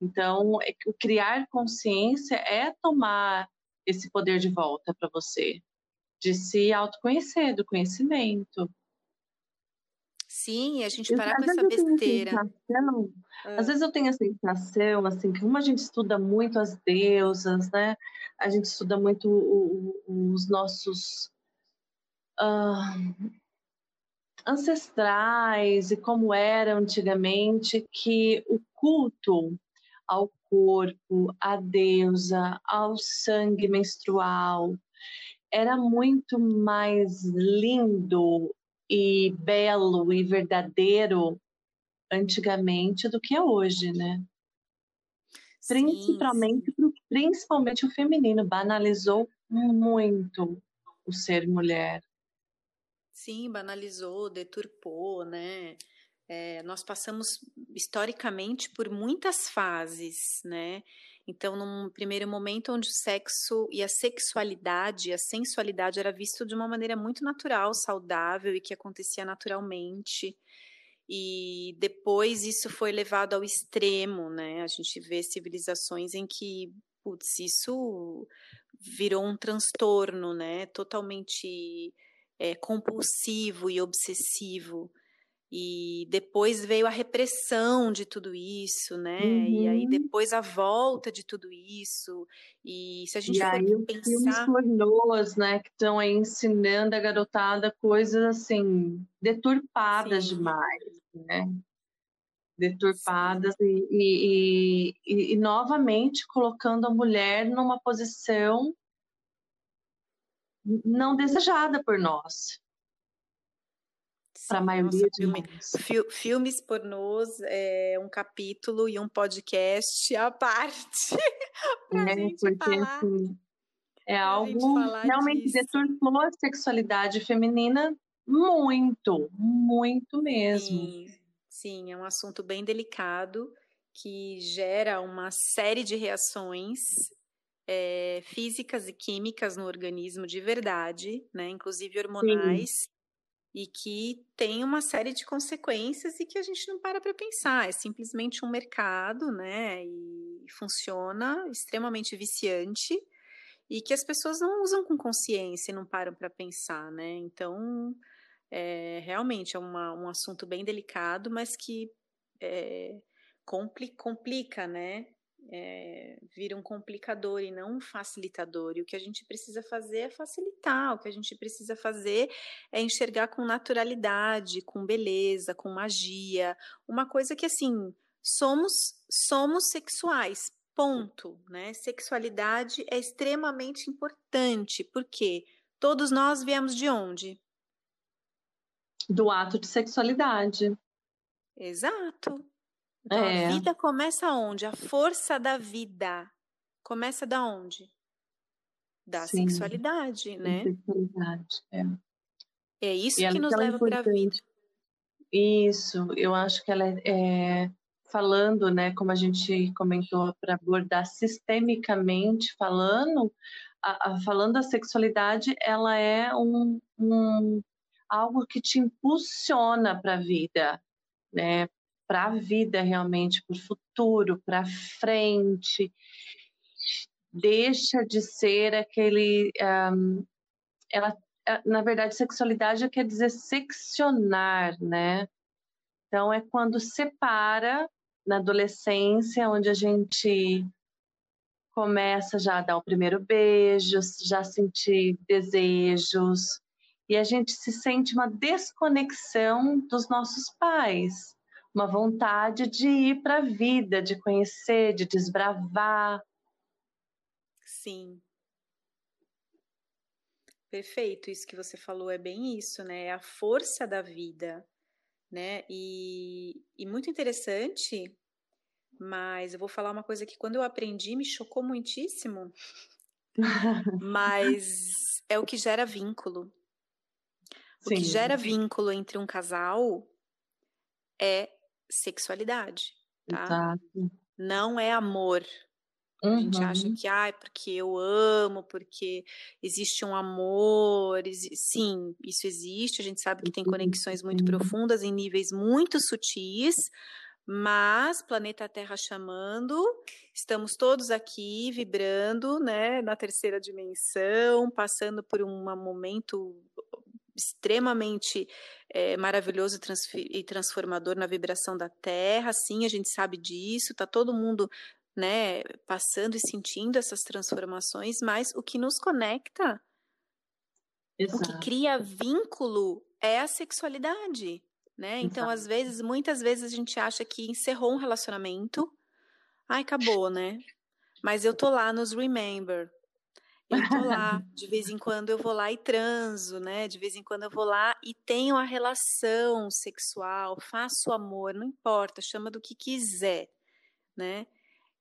Então, 0.00 0.58
é 0.62 0.74
criar 0.98 1.46
consciência 1.50 2.36
é 2.36 2.72
tomar 2.82 3.48
esse 3.84 4.10
poder 4.10 4.38
de 4.38 4.48
volta 4.48 4.94
para 4.98 5.10
você, 5.12 5.60
de 6.20 6.34
se 6.34 6.72
autoconhecer, 6.72 7.54
do 7.54 7.64
conhecimento. 7.64 8.70
Sim, 10.38 10.84
a 10.84 10.88
gente 10.88 11.16
parar 11.16 11.34
com 11.34 11.50
essa 11.50 11.64
besteira. 11.64 12.30
Sensação, 12.30 13.12
ah. 13.44 13.56
Às 13.56 13.66
vezes 13.66 13.82
eu 13.82 13.90
tenho 13.90 14.08
a 14.08 14.12
sensação, 14.12 15.04
assim, 15.04 15.32
que 15.32 15.40
como 15.40 15.58
a 15.58 15.60
gente 15.60 15.78
estuda 15.78 16.16
muito 16.16 16.60
as 16.60 16.76
deusas, 16.86 17.68
né? 17.72 17.96
A 18.38 18.48
gente 18.48 18.66
estuda 18.66 18.96
muito 18.96 19.28
o, 19.28 19.96
o, 20.06 20.32
os 20.32 20.48
nossos 20.48 21.28
uh, 22.40 23.32
ancestrais 24.46 25.90
e 25.90 25.96
como 25.96 26.32
era 26.32 26.72
antigamente, 26.72 27.84
que 27.90 28.44
o 28.46 28.60
culto 28.76 29.58
ao 30.06 30.30
corpo, 30.48 31.34
à 31.40 31.56
deusa, 31.56 32.60
ao 32.64 32.96
sangue 32.96 33.66
menstrual, 33.66 34.76
era 35.52 35.76
muito 35.76 36.38
mais 36.38 37.24
lindo 37.24 38.54
e 38.88 39.34
belo 39.38 40.12
e 40.12 40.22
verdadeiro 40.24 41.40
antigamente 42.10 43.08
do 43.08 43.20
que 43.20 43.34
é 43.34 43.42
hoje, 43.42 43.92
né? 43.92 44.24
Sim, 45.60 45.84
principalmente, 45.84 46.72
sim. 46.72 46.92
principalmente 47.08 47.84
o 47.84 47.90
feminino 47.90 48.44
banalizou 48.44 49.28
muito 49.50 50.62
o 51.04 51.12
ser 51.12 51.46
mulher. 51.46 52.02
Sim, 53.12 53.50
banalizou, 53.50 54.30
deturpou, 54.30 55.24
né? 55.24 55.76
É, 56.28 56.62
nós 56.62 56.82
passamos 56.82 57.40
historicamente 57.74 58.70
por 58.70 58.88
muitas 58.88 59.48
fases, 59.48 60.40
né? 60.44 60.82
Então, 61.28 61.54
num 61.54 61.90
primeiro 61.90 62.26
momento 62.26 62.72
onde 62.72 62.88
o 62.88 62.92
sexo 62.92 63.68
e 63.70 63.82
a 63.82 63.88
sexualidade, 63.88 65.12
a 65.12 65.18
sensualidade 65.18 66.00
era 66.00 66.10
visto 66.10 66.46
de 66.46 66.54
uma 66.54 66.66
maneira 66.66 66.96
muito 66.96 67.22
natural, 67.22 67.74
saudável 67.74 68.54
e 68.54 68.62
que 68.62 68.72
acontecia 68.72 69.26
naturalmente. 69.26 70.34
E 71.06 71.76
depois 71.78 72.44
isso 72.44 72.70
foi 72.70 72.92
levado 72.92 73.34
ao 73.34 73.44
extremo, 73.44 74.30
né? 74.30 74.62
A 74.62 74.66
gente 74.66 74.98
vê 75.00 75.22
civilizações 75.22 76.14
em 76.14 76.26
que, 76.26 76.72
putz, 77.04 77.38
isso 77.40 78.26
virou 78.80 79.22
um 79.22 79.36
transtorno, 79.36 80.32
né? 80.32 80.64
Totalmente 80.64 81.92
é, 82.38 82.54
compulsivo 82.54 83.70
e 83.70 83.82
obsessivo. 83.82 84.90
E 85.50 86.06
depois 86.10 86.62
veio 86.62 86.86
a 86.86 86.90
repressão 86.90 87.90
de 87.90 88.04
tudo 88.04 88.34
isso, 88.34 88.98
né? 88.98 89.20
Uhum. 89.22 89.46
E 89.46 89.68
aí 89.68 89.84
uhum. 89.84 89.90
depois 89.90 90.34
a 90.34 90.42
volta 90.42 91.10
de 91.10 91.24
tudo 91.24 91.50
isso. 91.50 92.26
E 92.62 93.04
se 93.08 93.16
a 93.16 93.20
gente 93.20 93.36
e 93.36 93.40
for 93.40 93.54
aí, 93.54 93.84
pensar... 93.86 94.04
filmes 94.04 94.38
pornôs, 94.40 95.36
né? 95.36 95.60
Que 95.60 95.70
estão 95.70 95.98
aí 95.98 96.12
ensinando 96.12 96.94
a 96.94 97.00
garotada 97.00 97.74
coisas 97.80 98.22
assim, 98.24 99.02
deturpadas 99.22 100.28
Sim. 100.28 100.36
demais, 100.36 100.84
né? 101.14 101.50
Deturpadas 102.58 103.54
e, 103.58 103.88
e, 103.90 104.94
e, 105.06 105.32
e, 105.32 105.36
novamente 105.36 106.26
colocando 106.26 106.86
a 106.86 106.90
mulher 106.90 107.46
numa 107.46 107.80
posição 107.80 108.74
não 110.84 111.16
desejada 111.16 111.82
por 111.82 111.98
nós. 111.98 112.60
Para 114.46 114.58
a 114.58 114.62
maioria 114.62 114.90
nossa, 114.90 115.10
de 115.10 115.16
filme. 115.16 115.44
Filmes 116.10 116.60
pornôs 116.60 117.28
é 117.44 117.96
um 118.00 118.08
capítulo 118.08 118.88
e 118.88 118.98
um 118.98 119.08
podcast 119.08 120.14
à 120.14 120.30
parte. 120.30 121.10
é, 121.92 122.14
porque 122.40 122.56
falar, 122.56 122.98
assim, 122.98 123.38
é 124.06 124.18
algo 124.18 124.78
realmente 125.02 125.52
deturpou 125.52 126.20
a 126.20 126.30
sexualidade 126.32 127.20
feminina 127.20 127.96
muito, 128.26 129.30
muito 129.32 130.22
mesmo. 130.22 130.68
Sim, 130.68 131.06
sim, 131.48 131.92
é 131.92 131.96
um 131.96 132.04
assunto 132.04 132.42
bem 132.42 132.62
delicado 132.62 133.52
que 133.94 134.38
gera 134.40 135.00
uma 135.00 135.30
série 135.30 135.82
de 135.82 135.96
reações 135.96 136.78
é, 137.66 138.22
físicas 138.24 138.86
e 138.86 138.92
químicas 138.92 139.56
no 139.56 139.64
organismo 139.64 140.26
de 140.26 140.40
verdade, 140.40 141.24
né, 141.34 141.48
inclusive 141.48 141.98
hormonais, 141.98 142.70
Sim. 142.70 142.90
E 143.58 143.66
que 143.66 144.24
tem 144.36 144.62
uma 144.62 144.80
série 144.80 145.12
de 145.12 145.26
consequências 145.26 146.20
e 146.20 146.24
que 146.24 146.38
a 146.38 146.42
gente 146.42 146.68
não 146.68 146.78
para 146.78 147.00
para 147.00 147.12
pensar. 147.12 147.68
É 147.68 147.72
simplesmente 147.72 148.44
um 148.44 148.48
mercado, 148.48 149.32
né, 149.32 149.84
e 149.84 150.46
funciona 150.56 151.44
extremamente 151.50 152.16
viciante 152.16 152.94
e 153.68 153.82
que 153.82 153.92
as 153.92 154.04
pessoas 154.04 154.38
não 154.38 154.62
usam 154.62 154.84
com 154.84 154.96
consciência 154.96 155.72
e 155.72 155.74
não 155.74 155.84
param 155.84 156.14
para 156.14 156.30
pensar, 156.30 156.92
né? 156.92 157.16
Então, 157.16 157.96
é, 158.48 159.00
realmente 159.04 159.56
é 159.56 159.58
uma, 159.58 159.92
um 159.92 160.08
assunto 160.08 160.46
bem 160.46 160.64
delicado, 160.64 161.28
mas 161.28 161.56
que 161.56 161.90
é, 162.40 162.96
complica, 163.44 164.68
né? 164.68 165.08
É, 165.50 166.18
vira 166.34 166.56
um 166.56 166.62
complicador 166.62 167.40
e 167.40 167.50
não 167.50 167.76
um 167.76 167.80
facilitador. 167.80 168.74
E 168.76 168.82
o 168.82 168.84
que 168.84 168.96
a 168.96 168.98
gente 168.98 169.24
precisa 169.24 169.62
fazer 169.62 169.98
é 169.98 170.10
facilitar, 170.10 170.94
o 170.94 170.98
que 170.98 171.08
a 171.08 171.12
gente 171.12 171.36
precisa 171.36 171.74
fazer 171.76 172.30
é 172.72 172.80
enxergar 172.80 173.28
com 173.28 173.44
naturalidade, 173.44 174.62
com 174.62 174.84
beleza, 174.84 175.54
com 175.54 175.70
magia, 175.70 176.56
uma 176.86 177.08
coisa 177.08 177.34
que 177.34 177.46
assim, 177.46 177.94
somos 178.22 178.94
somos 179.10 179.70
sexuais. 179.70 180.52
Ponto, 180.74 181.40
né? 181.48 181.72
Sexualidade 181.74 182.84
é 182.88 182.96
extremamente 182.98 183.90
importante, 183.90 184.84
porque 184.84 185.44
todos 185.80 186.12
nós 186.12 186.44
viemos 186.44 186.72
de 186.72 186.88
onde? 186.88 187.40
Do 189.08 189.28
ato 189.28 189.58
de 189.58 189.66
sexualidade. 189.66 190.78
Exato. 191.56 192.44
Então, 193.10 193.24
é. 193.24 193.46
a 193.46 193.48
vida 193.48 193.74
começa 193.74 194.30
onde? 194.32 194.66
A 194.66 194.72
força 194.72 195.40
da 195.40 195.56
vida 195.56 196.30
começa 196.82 197.26
da 197.26 197.42
onde? 197.42 197.90
Da 199.06 199.26
Sim, 199.26 199.48
sexualidade, 199.48 200.36
né? 200.36 200.64
Sexualidade, 200.64 201.62
é. 201.72 201.84
É 202.82 202.94
isso 202.94 203.22
e 203.22 203.28
que 203.30 203.38
nos 203.38 203.56
leva 203.56 203.78
para 203.78 204.00
a 204.00 204.02
vida. 204.02 204.36
Isso, 205.32 206.06
eu 206.18 206.34
acho 206.34 206.62
que 206.62 206.70
ela 206.70 206.86
é, 206.86 207.00
é 207.06 207.72
falando, 208.12 208.70
né, 208.70 208.92
como 208.94 209.10
a 209.10 209.14
gente 209.14 209.72
comentou, 209.74 210.34
para 210.38 210.54
abordar 210.54 211.06
sistemicamente 211.06 212.54
falando, 212.58 213.32
a, 213.82 214.10
a, 214.10 214.20
falando 214.20 214.58
a 214.58 214.62
sexualidade, 214.62 215.54
ela 215.62 215.96
é 215.96 216.34
um, 216.34 216.78
um 216.98 217.62
algo 218.06 218.46
que 218.46 218.60
te 218.60 218.78
impulsiona 218.78 219.98
para 220.00 220.14
a 220.14 220.20
vida, 220.20 220.80
né? 221.32 221.68
Para 222.08 222.24
a 222.24 222.30
vida 222.30 222.80
realmente, 222.80 223.44
para 223.46 223.54
o 223.54 223.60
futuro, 223.60 224.42
para 224.44 224.64
frente. 224.98 225.92
Deixa 227.30 228.02
de 228.04 228.22
ser 228.22 228.74
aquele. 228.74 229.52
Um, 229.92 230.24
ela, 230.90 231.14
na 231.66 231.82
verdade, 231.82 232.16
sexualidade 232.16 232.88
quer 232.88 233.04
dizer 233.04 233.30
seccionar, 233.30 234.74
né? 234.80 235.28
Então, 236.06 236.32
é 236.32 236.40
quando 236.40 236.80
separa 236.80 237.88
na 238.26 238.38
adolescência, 238.38 239.48
onde 239.50 239.68
a 239.68 239.74
gente 239.74 240.66
começa 241.72 242.38
já 242.38 242.58
a 242.58 242.62
dar 242.62 242.76
o 242.78 242.82
primeiro 242.82 243.20
beijo, 243.20 244.00
já 244.24 244.42
sentir 244.42 245.18
desejos, 245.28 246.60
e 247.08 247.16
a 247.16 247.24
gente 247.24 247.52
se 247.52 247.70
sente 247.70 248.14
uma 248.14 248.28
desconexão 248.28 249.78
dos 249.86 250.08
nossos 250.08 250.50
pais 250.58 251.37
uma 251.74 251.86
vontade 251.86 252.66
de 252.68 252.88
ir 252.88 253.22
para 253.22 253.38
a 253.38 253.40
vida, 253.42 254.02
de 254.02 254.18
conhecer, 254.20 254.94
de 254.94 255.06
desbravar. 255.06 256.20
Sim. 257.64 258.20
Perfeito, 260.70 261.30
isso 261.30 261.46
que 261.46 261.56
você 261.56 261.76
falou 261.76 262.10
é 262.10 262.18
bem 262.18 262.56
isso, 262.58 262.84
né? 262.84 263.04
É 263.04 263.12
a 263.12 263.20
força 263.20 263.86
da 263.86 264.02
vida. 264.02 264.66
né? 265.30 265.64
E, 265.70 266.64
e 266.78 266.86
muito 266.86 267.10
interessante, 267.10 268.16
mas 268.98 269.54
eu 269.54 269.60
vou 269.60 269.68
falar 269.68 269.92
uma 269.92 270.04
coisa 270.04 270.26
que 270.26 270.38
quando 270.38 270.56
eu 270.56 270.62
aprendi 270.62 271.16
me 271.16 271.24
chocou 271.24 271.62
muitíssimo, 271.62 272.52
mas 274.00 275.22
é 275.28 275.38
o 275.38 275.44
que 275.46 275.56
gera 275.56 275.84
vínculo. 275.84 276.52
O 277.84 277.88
Sim. 277.88 277.94
que 277.96 278.04
gera 278.04 278.36
vínculo 278.36 278.92
entre 278.92 279.18
um 279.18 279.26
casal 279.26 280.06
é 281.20 281.57
sexualidade, 281.90 282.92
tá? 283.28 283.44
Exato. 283.44 284.10
Não 284.36 284.78
é 284.78 284.92
amor. 284.92 285.44
Uhum. 286.22 286.36
A 286.36 286.40
gente 286.40 286.62
acha 286.62 286.86
uhum. 286.88 286.94
que, 286.96 287.06
ah, 287.06 287.28
é 287.28 287.32
porque 287.32 287.70
eu 287.70 287.96
amo, 287.96 288.64
porque 288.64 289.24
existe 289.62 290.04
um 290.04 290.14
amor. 290.14 291.22
Sim, 291.54 292.14
isso 292.24 292.46
existe. 292.46 293.00
A 293.00 293.04
gente 293.04 293.20
sabe 293.20 293.42
que 293.42 293.52
tem 293.52 293.64
conexões 293.64 294.22
muito 294.22 294.44
profundas 294.44 295.02
em 295.02 295.12
níveis 295.12 295.48
muito 295.52 295.98
sutis, 296.00 296.74
mas 297.46 298.20
planeta 298.20 298.68
Terra 298.68 298.96
chamando, 298.96 299.82
estamos 300.34 300.74
todos 300.76 301.10
aqui 301.10 301.70
vibrando, 301.72 302.58
né, 302.58 303.00
na 303.00 303.16
terceira 303.16 303.60
dimensão, 303.60 304.70
passando 304.70 305.22
por 305.22 305.40
um 305.42 305.64
momento 305.64 306.54
extremamente 307.38 308.46
é, 308.92 309.16
maravilhoso 309.16 309.78
e 310.14 310.44
transformador 310.44 311.16
na 311.16 311.26
vibração 311.26 311.76
da 311.76 311.88
Terra. 311.88 312.52
Sim, 312.52 312.84
a 312.84 312.88
gente 312.88 313.08
sabe 313.08 313.36
disso. 313.38 313.94
Tá 313.94 314.06
todo 314.06 314.34
mundo, 314.34 314.68
né, 315.16 315.62
passando 315.86 316.34
e 316.36 316.40
sentindo 316.40 316.98
essas 316.98 317.22
transformações. 317.22 318.18
Mas 318.20 318.52
o 318.54 318.62
que 318.62 318.78
nos 318.78 318.98
conecta, 318.98 319.80
Exato. 321.18 321.36
o 321.36 321.46
que 321.46 321.64
cria 321.64 321.98
vínculo, 321.98 323.02
é 323.20 323.40
a 323.40 323.46
sexualidade 323.46 324.62
né? 324.98 325.20
Então, 325.20 325.48
às 325.48 325.64
vezes, 325.64 326.02
muitas 326.02 326.40
vezes 326.40 326.72
a 326.72 326.76
gente 326.76 326.98
acha 326.98 327.24
que 327.24 327.48
encerrou 327.48 327.92
um 327.92 327.98
relacionamento, 327.98 328.92
ai, 329.68 329.82
acabou, 329.82 330.28
né? 330.28 330.58
Mas 331.22 331.44
eu 331.44 331.54
tô 331.54 331.70
lá 331.70 331.92
nos 331.92 332.12
Remember. 332.12 332.90
Eu 333.70 333.86
tô 333.88 334.02
lá, 334.02 334.42
de 334.54 334.66
vez 334.66 334.88
em 334.88 334.98
quando 334.98 335.30
eu 335.30 335.38
vou 335.38 335.52
lá 335.52 335.70
e 335.70 335.76
transo, 335.76 336.58
né? 336.58 336.88
De 336.88 336.98
vez 336.98 337.14
em 337.16 337.22
quando 337.22 337.42
eu 337.42 337.50
vou 337.50 337.64
lá 337.64 337.94
e 338.02 338.14
tenho 338.14 338.56
a 338.56 338.64
relação 338.64 339.70
sexual, 339.70 340.58
faço 340.60 341.12
amor, 341.12 341.54
não 341.54 341.66
importa, 341.66 342.22
chama 342.22 342.50
do 342.50 342.60
que 342.60 342.74
quiser, 342.74 343.48
né? 344.16 344.46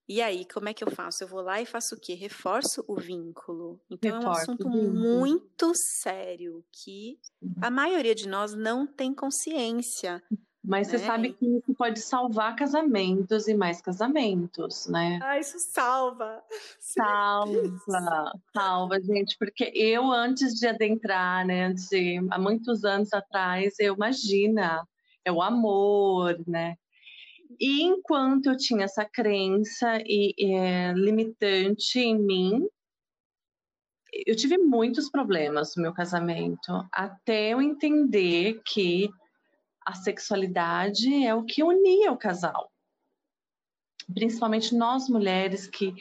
E 0.09 0.21
aí, 0.21 0.45
como 0.45 0.69
é 0.69 0.73
que 0.73 0.83
eu 0.83 0.89
faço? 0.89 1.23
Eu 1.23 1.27
vou 1.27 1.41
lá 1.41 1.61
e 1.61 1.65
faço 1.65 1.95
o 1.95 1.99
quê? 1.99 2.13
Reforço 2.13 2.83
o 2.87 2.95
vínculo. 2.95 3.81
Então 3.89 4.19
Reforço 4.19 4.51
é 4.51 4.53
um 4.53 4.53
assunto 4.53 4.69
muito 4.69 5.71
sério 5.75 6.63
que 6.71 7.19
a 7.61 7.69
maioria 7.69 8.15
de 8.15 8.27
nós 8.27 8.53
não 8.53 8.87
tem 8.87 9.13
consciência. 9.13 10.23
Mas 10.63 10.91
né? 10.91 10.97
você 10.97 11.05
sabe 11.05 11.33
que 11.33 11.45
isso 11.45 11.73
pode 11.77 11.99
salvar 11.99 12.55
casamentos 12.55 13.47
e 13.47 13.53
mais 13.53 13.81
casamentos, 13.81 14.87
né? 14.87 15.19
Ah, 15.21 15.39
isso 15.39 15.57
salva. 15.59 16.43
Salva, 16.79 18.33
salva, 18.53 18.99
gente, 19.01 19.37
porque 19.37 19.71
eu 19.75 20.11
antes 20.11 20.53
de 20.55 20.67
adentrar, 20.67 21.45
né, 21.45 21.65
antes 21.65 21.87
de, 21.89 22.17
há 22.31 22.39
muitos 22.39 22.83
anos 22.83 23.13
atrás, 23.13 23.75
eu 23.79 23.93
imagina, 23.93 24.87
é 25.23 25.31
o 25.31 25.41
amor, 25.41 26.37
né? 26.47 26.75
E 27.59 27.83
enquanto 27.83 28.47
eu 28.47 28.57
tinha 28.57 28.85
essa 28.85 29.05
crença 29.05 29.99
e, 30.05 30.33
é, 30.53 30.93
limitante 30.93 31.99
em 31.99 32.17
mim, 32.17 32.67
eu 34.25 34.35
tive 34.35 34.57
muitos 34.57 35.09
problemas 35.09 35.75
no 35.75 35.83
meu 35.83 35.93
casamento, 35.93 36.71
até 36.91 37.53
eu 37.53 37.61
entender 37.61 38.61
que 38.65 39.09
a 39.87 39.93
sexualidade 39.93 41.23
é 41.23 41.33
o 41.33 41.45
que 41.45 41.63
unia 41.63 42.11
o 42.11 42.17
casal. 42.17 42.69
Principalmente 44.13 44.75
nós 44.75 45.07
mulheres 45.07 45.65
que 45.65 45.95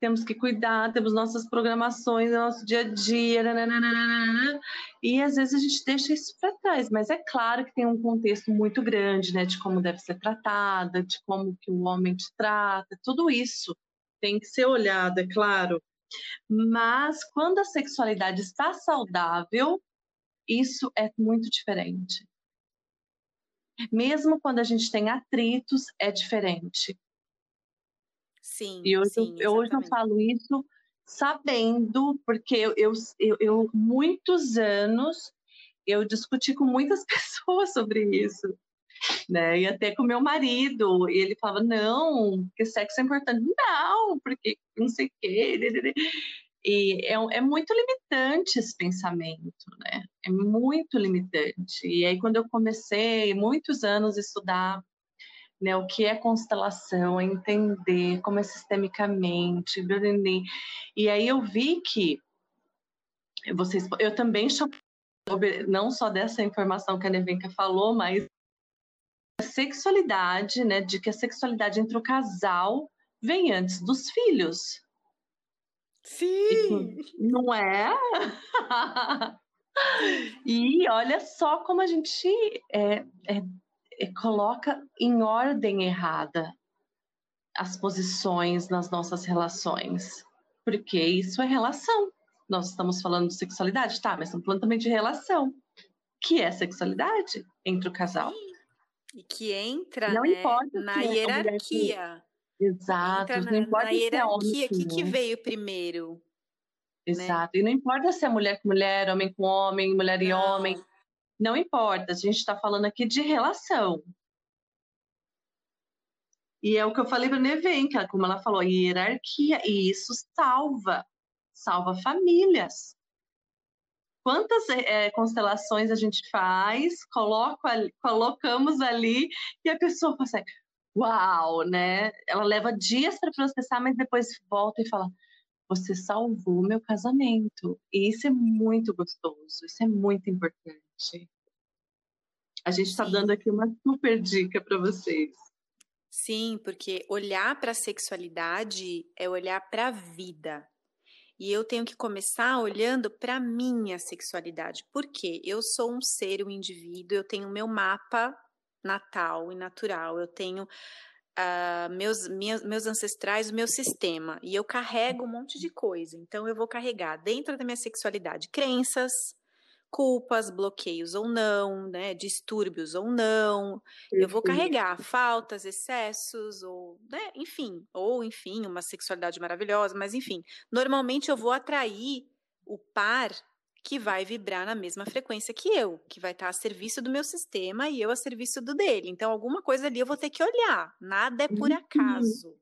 temos 0.00 0.24
que 0.24 0.34
cuidar, 0.34 0.92
temos 0.94 1.12
nossas 1.12 1.46
programações, 1.46 2.30
nosso 2.30 2.64
dia 2.64 2.80
a 2.80 2.88
dia, 2.88 3.42
nananana, 3.42 4.58
e 5.02 5.20
às 5.20 5.34
vezes 5.34 5.54
a 5.54 5.58
gente 5.58 5.84
deixa 5.84 6.14
isso 6.14 6.34
para 6.40 6.56
trás, 6.62 6.88
mas 6.88 7.10
é 7.10 7.18
claro 7.18 7.66
que 7.66 7.74
tem 7.74 7.84
um 7.84 8.00
contexto 8.00 8.50
muito 8.50 8.80
grande, 8.80 9.34
né, 9.34 9.44
de 9.44 9.58
como 9.58 9.82
deve 9.82 9.98
ser 9.98 10.18
tratada, 10.18 11.02
de 11.02 11.18
como 11.26 11.54
que 11.60 11.70
o 11.70 11.82
homem 11.82 12.16
te 12.16 12.32
trata, 12.34 12.98
tudo 13.02 13.30
isso 13.30 13.76
tem 14.22 14.38
que 14.38 14.46
ser 14.46 14.66
olhado, 14.66 15.18
é 15.18 15.26
claro. 15.26 15.82
Mas 16.48 17.22
quando 17.32 17.58
a 17.58 17.64
sexualidade 17.64 18.40
está 18.40 18.72
saudável, 18.72 19.82
isso 20.48 20.90
é 20.96 21.10
muito 21.18 21.50
diferente. 21.50 22.27
Mesmo 23.92 24.40
quando 24.40 24.58
a 24.58 24.64
gente 24.64 24.90
tem 24.90 25.08
atritos, 25.08 25.84
é 25.98 26.10
diferente. 26.10 26.98
Sim. 28.42 28.82
E 28.84 28.98
hoje, 28.98 29.10
sim, 29.10 29.36
eu, 29.38 29.52
hoje 29.52 29.72
eu 29.72 29.82
falo 29.82 30.20
isso 30.20 30.64
sabendo, 31.06 32.20
porque 32.26 32.56
eu, 32.56 32.74
eu, 32.76 32.92
eu, 33.40 33.70
muitos 33.72 34.58
anos 34.58 35.32
eu 35.86 36.04
discuti 36.04 36.54
com 36.54 36.64
muitas 36.64 37.04
pessoas 37.08 37.72
sobre 37.72 38.04
isso. 38.04 38.46
Né? 39.28 39.60
E 39.60 39.66
até 39.66 39.94
com 39.94 40.02
meu 40.02 40.20
marido, 40.20 41.08
e 41.08 41.18
ele 41.18 41.36
falava, 41.36 41.62
não, 41.62 42.44
que 42.56 42.64
sexo 42.64 43.00
é 43.00 43.04
importante. 43.04 43.44
Não, 43.56 44.18
porque 44.18 44.58
não 44.76 44.88
sei 44.88 45.06
o 45.06 45.10
quê. 45.20 45.94
E 46.64 47.06
é, 47.06 47.14
é 47.14 47.40
muito 47.40 47.72
limitante 47.72 48.58
esse 48.58 48.76
pensamento, 48.76 49.64
né? 49.78 50.02
É 50.26 50.30
muito 50.30 50.98
limitante. 50.98 51.86
E 51.86 52.04
aí, 52.04 52.18
quando 52.18 52.36
eu 52.36 52.48
comecei, 52.48 53.32
muitos 53.34 53.84
anos, 53.84 54.18
estudar 54.18 54.82
né, 55.60 55.76
o 55.76 55.86
que 55.86 56.04
é 56.04 56.14
constelação, 56.14 57.20
entender 57.20 58.20
como 58.20 58.38
é 58.38 58.42
sistemicamente, 58.42 59.84
e 60.96 61.08
aí 61.08 61.26
eu 61.26 61.42
vi 61.42 61.80
que 61.80 62.18
vocês, 63.54 63.86
eu 63.98 64.14
também 64.14 64.48
não 65.66 65.90
só 65.90 66.08
dessa 66.08 66.42
informação 66.42 66.98
que 66.98 67.06
a 67.06 67.10
Nevenka 67.10 67.50
falou, 67.50 67.94
mas 67.94 68.26
a 69.40 69.42
sexualidade, 69.42 70.64
né, 70.64 70.80
de 70.80 71.00
que 71.00 71.10
a 71.10 71.12
sexualidade 71.12 71.80
entre 71.80 71.96
o 71.96 72.02
casal 72.02 72.90
vem 73.20 73.52
antes 73.52 73.80
dos 73.80 74.10
filhos. 74.10 74.80
Sim! 76.02 76.96
Não 77.18 77.52
é? 77.52 77.96
e 80.46 80.88
olha 80.88 81.20
só 81.20 81.58
como 81.64 81.80
a 81.80 81.86
gente 81.86 82.28
é, 82.72 83.04
é 83.28 83.42
coloca 84.20 84.80
em 85.00 85.22
ordem 85.22 85.84
errada 85.84 86.52
as 87.58 87.76
posições 87.76 88.68
nas 88.68 88.90
nossas 88.90 89.24
relações. 89.24 90.24
Porque 90.64 91.00
isso 91.00 91.42
é 91.42 91.46
relação. 91.46 92.12
Nós 92.48 92.70
estamos 92.70 93.02
falando 93.02 93.28
de 93.28 93.34
sexualidade, 93.34 94.00
tá, 94.00 94.16
mas 94.16 94.28
estamos 94.28 94.46
falando 94.46 94.60
também 94.60 94.78
de 94.78 94.88
relação, 94.88 95.52
que 96.20 96.40
é 96.40 96.50
sexualidade 96.50 97.44
entre 97.64 97.88
o 97.88 97.92
casal. 97.92 98.32
E 99.14 99.22
que 99.22 99.52
entra 99.52 100.12
não 100.12 100.22
né, 100.22 100.38
importa 100.38 100.80
na 100.80 101.02
é 101.02 101.06
hierarquia. 101.06 102.22
Exato, 102.60 103.32
entra 103.32 103.50
não 103.52 103.58
importa 103.58 103.86
na, 103.86 103.92
na 103.92 103.96
hierarquia, 103.96 104.66
o 104.66 104.68
que, 104.68 104.84
que 104.86 105.04
veio 105.04 105.38
primeiro? 105.38 106.14
Né? 107.06 107.12
Exato, 107.12 107.50
né? 107.54 107.60
e 107.60 107.62
não 107.62 107.70
importa 107.70 108.12
se 108.12 108.24
é 108.24 108.28
mulher 108.28 108.60
com 108.60 108.68
mulher, 108.68 109.08
homem 109.10 109.32
com 109.32 109.44
homem, 109.44 109.94
mulher 109.94 110.20
e 110.20 110.32
homem, 110.32 110.76
não 111.38 111.56
importa, 111.56 112.12
a 112.12 112.16
gente 112.16 112.36
está 112.36 112.58
falando 112.58 112.84
aqui 112.84 113.06
de 113.06 113.20
relação. 113.22 114.02
E 116.60 116.76
é 116.76 116.84
o 116.84 116.92
que 116.92 117.00
eu 117.00 117.06
falei 117.06 117.28
para 117.28 117.38
Nevenka, 117.38 118.08
como 118.08 118.24
ela 118.26 118.42
falou, 118.42 118.62
hierarquia, 118.62 119.60
e 119.64 119.90
isso 119.90 120.12
salva, 120.34 121.06
salva 121.54 121.94
famílias. 122.02 122.96
Quantas 124.24 124.68
é, 124.68 125.10
constelações 125.12 125.90
a 125.90 125.94
gente 125.94 126.28
faz, 126.30 127.04
coloca, 127.06 127.88
colocamos 128.02 128.80
ali 128.80 129.28
e 129.64 129.70
a 129.70 129.78
pessoa 129.78 130.16
consegue, 130.16 130.44
uau, 130.98 131.64
né? 131.68 132.12
Ela 132.26 132.44
leva 132.44 132.72
dias 132.72 133.18
para 133.18 133.30
processar, 133.30 133.80
mas 133.80 133.96
depois 133.96 134.28
volta 134.50 134.82
e 134.82 134.88
fala, 134.88 135.08
você 135.68 135.94
salvou 135.94 136.62
meu 136.62 136.80
casamento. 136.80 137.80
E 137.92 138.08
isso 138.08 138.26
é 138.26 138.30
muito 138.30 138.94
gostoso, 138.94 139.64
isso 139.64 139.82
é 139.82 139.86
muito 139.86 140.30
importante. 140.30 141.28
A 142.64 142.70
gente 142.70 142.88
está 142.88 143.04
dando 143.04 143.30
aqui 143.30 143.50
uma 143.50 143.66
super 143.82 144.20
dica 144.20 144.60
para 144.60 144.78
vocês. 144.78 145.34
Sim, 146.10 146.58
porque 146.64 147.04
olhar 147.08 147.58
para 147.60 147.70
a 147.70 147.74
sexualidade 147.74 149.04
é 149.16 149.28
olhar 149.28 149.60
para 149.70 149.88
a 149.88 149.90
vida. 149.90 150.66
E 151.38 151.52
eu 151.52 151.62
tenho 151.64 151.84
que 151.84 151.94
começar 151.94 152.58
olhando 152.58 153.10
para 153.10 153.38
minha 153.38 153.98
sexualidade. 153.98 154.84
Porque 154.92 155.40
eu 155.44 155.62
sou 155.62 155.94
um 155.94 156.00
ser, 156.00 156.44
um 156.44 156.50
indivíduo, 156.50 157.18
eu 157.18 157.26
tenho 157.26 157.48
meu 157.48 157.68
mapa 157.68 158.36
natal 158.82 159.52
e 159.52 159.54
natural, 159.54 160.18
eu 160.18 160.26
tenho 160.26 160.64
uh, 160.64 161.90
meus, 161.94 162.28
meus 162.28 162.86
ancestrais, 162.86 163.50
o 163.50 163.54
meu 163.54 163.68
sistema. 163.68 164.38
E 164.42 164.54
eu 164.54 164.64
carrego 164.64 165.24
um 165.24 165.28
monte 165.28 165.58
de 165.58 165.70
coisa. 165.70 166.16
Então 166.16 166.48
eu 166.48 166.54
vou 166.54 166.68
carregar 166.68 167.16
dentro 167.16 167.56
da 167.56 167.64
minha 167.64 167.76
sexualidade 167.76 168.48
crenças, 168.50 169.12
culpas, 169.90 170.50
bloqueios 170.50 171.14
ou 171.14 171.28
não, 171.28 171.88
né, 171.88 172.14
distúrbios 172.14 172.94
ou 172.94 173.10
não. 173.10 173.80
Eu 174.18 174.28
vou 174.28 174.42
carregar 174.42 174.98
faltas, 175.00 175.64
excessos 175.64 176.62
ou, 176.62 177.00
né, 177.10 177.30
enfim, 177.34 177.86
ou 177.92 178.22
enfim, 178.22 178.66
uma 178.66 178.82
sexualidade 178.82 179.40
maravilhosa, 179.40 179.94
mas 179.96 180.14
enfim, 180.14 180.42
normalmente 180.70 181.30
eu 181.30 181.36
vou 181.36 181.52
atrair 181.52 182.26
o 182.66 182.78
par 182.78 183.30
que 183.88 183.98
vai 183.98 184.22
vibrar 184.22 184.66
na 184.66 184.74
mesma 184.74 185.06
frequência 185.06 185.54
que 185.54 185.70
eu, 185.70 185.98
que 186.10 186.20
vai 186.20 186.32
estar 186.32 186.50
a 186.50 186.52
serviço 186.52 187.00
do 187.00 187.08
meu 187.08 187.24
sistema 187.24 187.88
e 187.88 188.02
eu 188.02 188.10
a 188.10 188.16
serviço 188.16 188.60
do 188.60 188.74
dele. 188.74 189.08
Então, 189.08 189.30
alguma 189.30 189.62
coisa 189.62 189.86
ali 189.86 189.98
eu 189.98 190.04
vou 190.04 190.14
ter 190.16 190.28
que 190.28 190.42
olhar. 190.42 190.94
Nada 191.00 191.44
é 191.44 191.48
por 191.48 191.70
uhum. 191.70 191.76
acaso. 191.78 192.54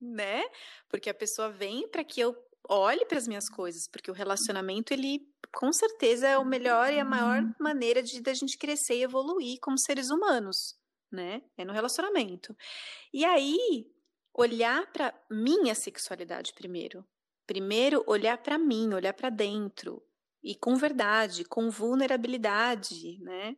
né? 0.00 0.44
Porque 0.88 1.10
a 1.10 1.14
pessoa 1.14 1.50
vem 1.50 1.86
para 1.90 2.02
que 2.02 2.22
eu 2.22 2.34
olhe 2.66 3.04
para 3.04 3.18
as 3.18 3.28
minhas 3.28 3.46
coisas, 3.50 3.86
porque 3.86 4.10
o 4.10 4.14
relacionamento 4.14 4.94
ele 4.94 5.28
com 5.54 5.70
certeza 5.74 6.26
é 6.26 6.38
o 6.38 6.44
melhor 6.44 6.90
e 6.90 6.98
a 6.98 7.04
maior 7.04 7.42
uhum. 7.42 7.52
maneira 7.60 8.02
de 8.02 8.22
da 8.22 8.32
gente 8.32 8.56
crescer 8.56 8.96
e 8.96 9.02
evoluir 9.02 9.58
como 9.60 9.78
seres 9.78 10.08
humanos, 10.08 10.74
né? 11.12 11.42
É 11.58 11.66
no 11.66 11.74
relacionamento. 11.74 12.56
E 13.12 13.26
aí 13.26 13.86
olhar 14.32 14.90
para 14.90 15.12
minha 15.30 15.74
sexualidade 15.74 16.54
primeiro. 16.54 17.06
Primeiro 17.46 18.02
olhar 18.06 18.38
para 18.38 18.58
mim, 18.58 18.92
olhar 18.94 19.12
para 19.12 19.30
dentro 19.30 20.02
e 20.42 20.54
com 20.54 20.76
verdade, 20.76 21.44
com 21.44 21.70
vulnerabilidade, 21.70 23.18
né? 23.20 23.56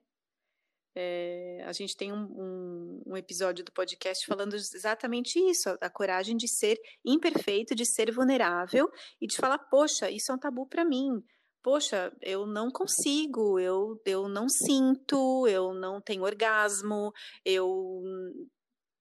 É, 0.99 1.63
a 1.67 1.73
gente 1.73 1.95
tem 1.95 2.11
um, 2.11 2.25
um, 2.25 3.03
um, 3.09 3.17
episódio 3.19 3.63
do 3.63 3.71
podcast 3.71 4.25
falando 4.25 4.55
exatamente 4.57 5.39
isso, 5.39 5.69
a 5.79 5.91
coragem 5.91 6.39
de 6.39 6.49
ser 6.49 6.81
imperfeito, 7.05 7.75
de 7.75 7.85
ser 7.85 8.11
vulnerável 8.11 8.91
e 9.21 9.27
de 9.27 9.37
falar, 9.37 9.59
poxa, 9.59 10.11
isso 10.11 10.33
é 10.33 10.35
um 10.35 10.39
tabu 10.39 10.67
para 10.67 10.87
mim. 10.87 11.23
Poxa, 11.63 12.11
eu 12.23 12.47
não 12.47 12.71
consigo, 12.71 13.59
eu, 13.59 14.01
eu 14.07 14.27
não 14.27 14.49
sinto, 14.49 15.47
eu 15.47 15.75
não 15.75 16.01
tenho 16.01 16.23
orgasmo, 16.23 17.13
eu 17.45 18.03